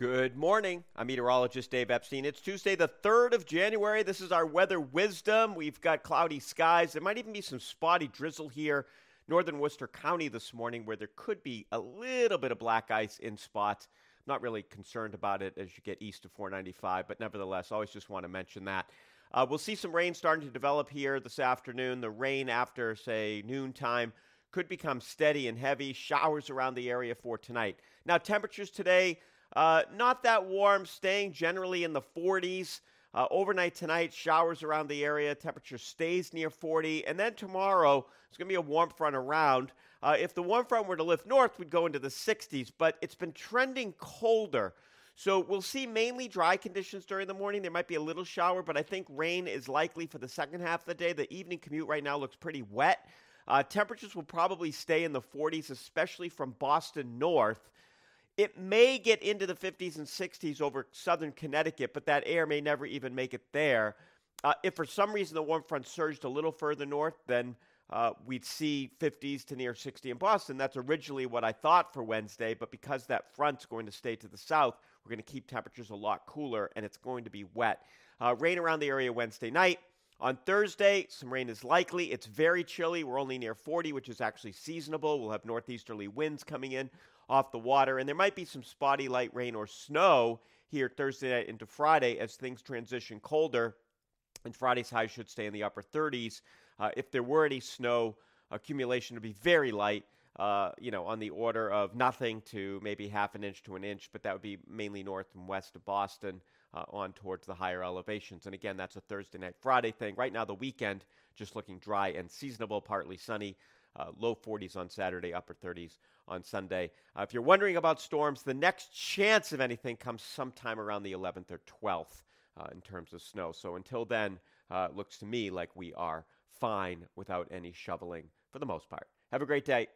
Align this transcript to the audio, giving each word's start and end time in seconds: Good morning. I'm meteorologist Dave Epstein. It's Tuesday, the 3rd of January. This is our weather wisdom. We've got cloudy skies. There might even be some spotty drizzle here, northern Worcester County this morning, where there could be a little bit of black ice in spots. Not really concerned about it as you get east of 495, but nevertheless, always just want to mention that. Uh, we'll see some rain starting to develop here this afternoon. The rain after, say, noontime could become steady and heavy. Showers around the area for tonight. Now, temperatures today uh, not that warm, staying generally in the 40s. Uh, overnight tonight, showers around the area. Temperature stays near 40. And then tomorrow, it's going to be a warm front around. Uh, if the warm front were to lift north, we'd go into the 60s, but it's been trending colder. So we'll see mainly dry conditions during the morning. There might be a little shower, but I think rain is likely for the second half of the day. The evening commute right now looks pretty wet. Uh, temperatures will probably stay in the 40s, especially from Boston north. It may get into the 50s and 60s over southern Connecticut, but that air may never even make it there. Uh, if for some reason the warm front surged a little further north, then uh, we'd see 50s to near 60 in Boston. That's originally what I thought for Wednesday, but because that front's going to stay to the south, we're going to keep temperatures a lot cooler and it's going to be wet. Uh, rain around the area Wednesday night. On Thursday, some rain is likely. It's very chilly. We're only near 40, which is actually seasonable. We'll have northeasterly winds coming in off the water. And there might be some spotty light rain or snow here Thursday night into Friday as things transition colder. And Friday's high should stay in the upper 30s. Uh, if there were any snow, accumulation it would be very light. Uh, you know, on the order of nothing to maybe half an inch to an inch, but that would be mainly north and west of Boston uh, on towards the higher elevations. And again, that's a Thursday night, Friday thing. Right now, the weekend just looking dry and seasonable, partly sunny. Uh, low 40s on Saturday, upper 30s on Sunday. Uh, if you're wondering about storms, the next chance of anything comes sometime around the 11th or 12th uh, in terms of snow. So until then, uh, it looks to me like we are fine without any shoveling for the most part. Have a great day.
Good 0.00 0.34
morning. 0.34 0.82
I'm 0.96 1.08
meteorologist 1.08 1.70
Dave 1.70 1.90
Epstein. 1.90 2.24
It's 2.24 2.40
Tuesday, 2.40 2.74
the 2.74 2.88
3rd 2.88 3.34
of 3.34 3.44
January. 3.44 4.02
This 4.02 4.22
is 4.22 4.32
our 4.32 4.46
weather 4.46 4.80
wisdom. 4.80 5.54
We've 5.54 5.78
got 5.78 6.04
cloudy 6.04 6.40
skies. 6.40 6.94
There 6.94 7.02
might 7.02 7.18
even 7.18 7.34
be 7.34 7.42
some 7.42 7.60
spotty 7.60 8.08
drizzle 8.08 8.48
here, 8.48 8.86
northern 9.28 9.58
Worcester 9.58 9.88
County 9.88 10.28
this 10.28 10.54
morning, 10.54 10.86
where 10.86 10.96
there 10.96 11.10
could 11.16 11.42
be 11.42 11.66
a 11.70 11.78
little 11.78 12.38
bit 12.38 12.50
of 12.50 12.58
black 12.58 12.90
ice 12.90 13.18
in 13.18 13.36
spots. 13.36 13.88
Not 14.26 14.40
really 14.40 14.62
concerned 14.62 15.12
about 15.12 15.42
it 15.42 15.52
as 15.58 15.68
you 15.76 15.82
get 15.84 16.00
east 16.00 16.24
of 16.24 16.32
495, 16.32 17.06
but 17.06 17.20
nevertheless, 17.20 17.70
always 17.70 17.90
just 17.90 18.08
want 18.08 18.24
to 18.24 18.30
mention 18.30 18.64
that. 18.64 18.88
Uh, 19.34 19.44
we'll 19.46 19.58
see 19.58 19.74
some 19.74 19.94
rain 19.94 20.14
starting 20.14 20.46
to 20.46 20.50
develop 20.50 20.88
here 20.88 21.20
this 21.20 21.38
afternoon. 21.38 22.00
The 22.00 22.08
rain 22.08 22.48
after, 22.48 22.96
say, 22.96 23.42
noontime 23.44 24.14
could 24.50 24.66
become 24.66 25.02
steady 25.02 25.46
and 25.46 25.58
heavy. 25.58 25.92
Showers 25.92 26.48
around 26.48 26.72
the 26.72 26.88
area 26.88 27.14
for 27.14 27.36
tonight. 27.36 27.76
Now, 28.06 28.16
temperatures 28.16 28.70
today 28.70 29.18
uh, 29.56 29.82
not 29.94 30.22
that 30.22 30.46
warm, 30.46 30.86
staying 30.86 31.32
generally 31.32 31.84
in 31.84 31.92
the 31.92 32.02
40s. 32.02 32.80
Uh, 33.12 33.26
overnight 33.30 33.74
tonight, 33.74 34.12
showers 34.12 34.62
around 34.62 34.88
the 34.88 35.04
area. 35.04 35.34
Temperature 35.34 35.78
stays 35.78 36.32
near 36.32 36.48
40. 36.48 37.06
And 37.06 37.18
then 37.18 37.34
tomorrow, 37.34 38.06
it's 38.28 38.36
going 38.36 38.46
to 38.46 38.52
be 38.52 38.54
a 38.54 38.60
warm 38.60 38.90
front 38.90 39.16
around. 39.16 39.72
Uh, 40.02 40.16
if 40.18 40.34
the 40.34 40.42
warm 40.42 40.64
front 40.64 40.86
were 40.86 40.96
to 40.96 41.02
lift 41.02 41.26
north, 41.26 41.58
we'd 41.58 41.70
go 41.70 41.86
into 41.86 41.98
the 41.98 42.08
60s, 42.08 42.70
but 42.78 42.96
it's 43.02 43.16
been 43.16 43.32
trending 43.32 43.92
colder. 43.98 44.72
So 45.16 45.40
we'll 45.40 45.60
see 45.60 45.86
mainly 45.86 46.28
dry 46.28 46.56
conditions 46.56 47.04
during 47.04 47.26
the 47.26 47.34
morning. 47.34 47.60
There 47.60 47.70
might 47.70 47.88
be 47.88 47.96
a 47.96 48.00
little 48.00 48.24
shower, 48.24 48.62
but 48.62 48.78
I 48.78 48.82
think 48.82 49.06
rain 49.10 49.48
is 49.48 49.68
likely 49.68 50.06
for 50.06 50.18
the 50.18 50.28
second 50.28 50.60
half 50.60 50.80
of 50.82 50.86
the 50.86 50.94
day. 50.94 51.12
The 51.12 51.30
evening 51.34 51.58
commute 51.58 51.88
right 51.88 52.02
now 52.02 52.16
looks 52.16 52.36
pretty 52.36 52.62
wet. 52.62 53.06
Uh, 53.46 53.62
temperatures 53.64 54.14
will 54.14 54.22
probably 54.22 54.70
stay 54.70 55.04
in 55.04 55.12
the 55.12 55.20
40s, 55.20 55.70
especially 55.70 56.28
from 56.28 56.54
Boston 56.58 57.18
north. 57.18 57.68
It 58.40 58.58
may 58.58 58.98
get 58.98 59.22
into 59.22 59.46
the 59.46 59.54
50s 59.54 59.98
and 59.98 60.06
60s 60.06 60.62
over 60.62 60.86
southern 60.92 61.30
Connecticut, 61.32 61.92
but 61.92 62.06
that 62.06 62.22
air 62.24 62.46
may 62.46 62.62
never 62.62 62.86
even 62.86 63.14
make 63.14 63.34
it 63.34 63.42
there. 63.52 63.96
Uh, 64.42 64.54
if 64.62 64.74
for 64.74 64.86
some 64.86 65.12
reason 65.12 65.34
the 65.34 65.42
warm 65.42 65.62
front 65.62 65.86
surged 65.86 66.24
a 66.24 66.28
little 66.30 66.50
further 66.50 66.86
north, 66.86 67.16
then 67.26 67.54
uh, 67.90 68.12
we'd 68.24 68.46
see 68.46 68.90
50s 68.98 69.44
to 69.44 69.56
near 69.56 69.74
60 69.74 70.10
in 70.10 70.16
Boston. 70.16 70.56
That's 70.56 70.78
originally 70.78 71.26
what 71.26 71.44
I 71.44 71.52
thought 71.52 71.92
for 71.92 72.02
Wednesday, 72.02 72.54
but 72.54 72.70
because 72.70 73.04
that 73.08 73.26
front's 73.36 73.66
going 73.66 73.84
to 73.84 73.92
stay 73.92 74.16
to 74.16 74.26
the 74.26 74.38
south, 74.38 74.76
we're 75.04 75.10
going 75.10 75.22
to 75.22 75.30
keep 75.30 75.46
temperatures 75.46 75.90
a 75.90 75.94
lot 75.94 76.24
cooler 76.24 76.70
and 76.76 76.86
it's 76.86 76.96
going 76.96 77.24
to 77.24 77.30
be 77.30 77.44
wet. 77.52 77.82
Uh, 78.22 78.34
rain 78.38 78.58
around 78.58 78.80
the 78.80 78.88
area 78.88 79.12
Wednesday 79.12 79.50
night. 79.50 79.80
On 80.22 80.36
Thursday, 80.36 81.06
some 81.08 81.32
rain 81.32 81.48
is 81.48 81.64
likely. 81.64 82.12
It's 82.12 82.26
very 82.26 82.62
chilly. 82.62 83.04
We're 83.04 83.18
only 83.18 83.38
near 83.38 83.54
40, 83.54 83.94
which 83.94 84.10
is 84.10 84.20
actually 84.20 84.52
seasonable. 84.52 85.18
We'll 85.18 85.30
have 85.30 85.46
northeasterly 85.46 86.08
winds 86.08 86.44
coming 86.44 86.72
in 86.72 86.90
off 87.30 87.50
the 87.50 87.58
water. 87.58 87.98
And 87.98 88.06
there 88.06 88.14
might 88.14 88.34
be 88.34 88.44
some 88.44 88.62
spotty 88.62 89.08
light 89.08 89.34
rain 89.34 89.54
or 89.54 89.66
snow 89.66 90.40
here 90.68 90.90
Thursday 90.94 91.30
night 91.30 91.48
into 91.48 91.64
Friday 91.64 92.18
as 92.18 92.36
things 92.36 92.60
transition 92.60 93.18
colder. 93.20 93.76
And 94.44 94.54
Friday's 94.54 94.90
high 94.90 95.06
should 95.06 95.30
stay 95.30 95.46
in 95.46 95.54
the 95.54 95.62
upper 95.62 95.82
30s. 95.82 96.42
Uh, 96.78 96.90
if 96.98 97.10
there 97.10 97.22
were 97.22 97.46
any 97.46 97.60
snow, 97.60 98.14
accumulation 98.50 99.16
it 99.16 99.20
would 99.20 99.22
be 99.22 99.32
very 99.42 99.72
light. 99.72 100.04
Uh, 100.40 100.72
you 100.80 100.90
know, 100.90 101.04
on 101.04 101.18
the 101.18 101.28
order 101.28 101.70
of 101.70 101.94
nothing 101.94 102.40
to 102.46 102.80
maybe 102.82 103.06
half 103.06 103.34
an 103.34 103.44
inch 103.44 103.62
to 103.62 103.76
an 103.76 103.84
inch, 103.84 104.08
but 104.10 104.22
that 104.22 104.32
would 104.32 104.40
be 104.40 104.56
mainly 104.66 105.02
north 105.02 105.26
and 105.34 105.46
west 105.46 105.76
of 105.76 105.84
Boston 105.84 106.40
uh, 106.72 106.82
on 106.88 107.12
towards 107.12 107.46
the 107.46 107.52
higher 107.52 107.84
elevations. 107.84 108.46
And 108.46 108.54
again, 108.54 108.78
that's 108.78 108.96
a 108.96 109.02
Thursday 109.02 109.36
night, 109.36 109.54
Friday 109.60 109.90
thing. 109.90 110.14
Right 110.16 110.32
now, 110.32 110.46
the 110.46 110.54
weekend 110.54 111.04
just 111.36 111.54
looking 111.56 111.78
dry 111.78 112.08
and 112.08 112.30
seasonable, 112.30 112.80
partly 112.80 113.18
sunny. 113.18 113.54
Uh, 113.96 114.12
low 114.18 114.34
40s 114.34 114.76
on 114.76 114.88
Saturday, 114.88 115.34
upper 115.34 115.52
30s 115.52 115.98
on 116.26 116.42
Sunday. 116.42 116.90
Uh, 117.14 117.22
if 117.22 117.34
you're 117.34 117.42
wondering 117.42 117.76
about 117.76 118.00
storms, 118.00 118.42
the 118.42 118.54
next 118.54 118.94
chance 118.94 119.52
of 119.52 119.60
anything 119.60 119.96
comes 119.96 120.22
sometime 120.22 120.80
around 120.80 121.02
the 121.02 121.12
11th 121.12 121.50
or 121.50 121.60
12th 121.66 122.22
uh, 122.56 122.68
in 122.72 122.80
terms 122.80 123.12
of 123.12 123.20
snow. 123.20 123.52
So 123.52 123.74
until 123.76 124.06
then, 124.06 124.38
uh, 124.70 124.88
it 124.90 124.96
looks 124.96 125.18
to 125.18 125.26
me 125.26 125.50
like 125.50 125.76
we 125.76 125.92
are 125.94 126.24
fine 126.60 127.04
without 127.14 127.48
any 127.50 127.72
shoveling 127.72 128.28
for 128.52 128.58
the 128.58 128.64
most 128.64 128.88
part. 128.88 129.06
Have 129.32 129.42
a 129.42 129.46
great 129.46 129.66
day. 129.66 129.88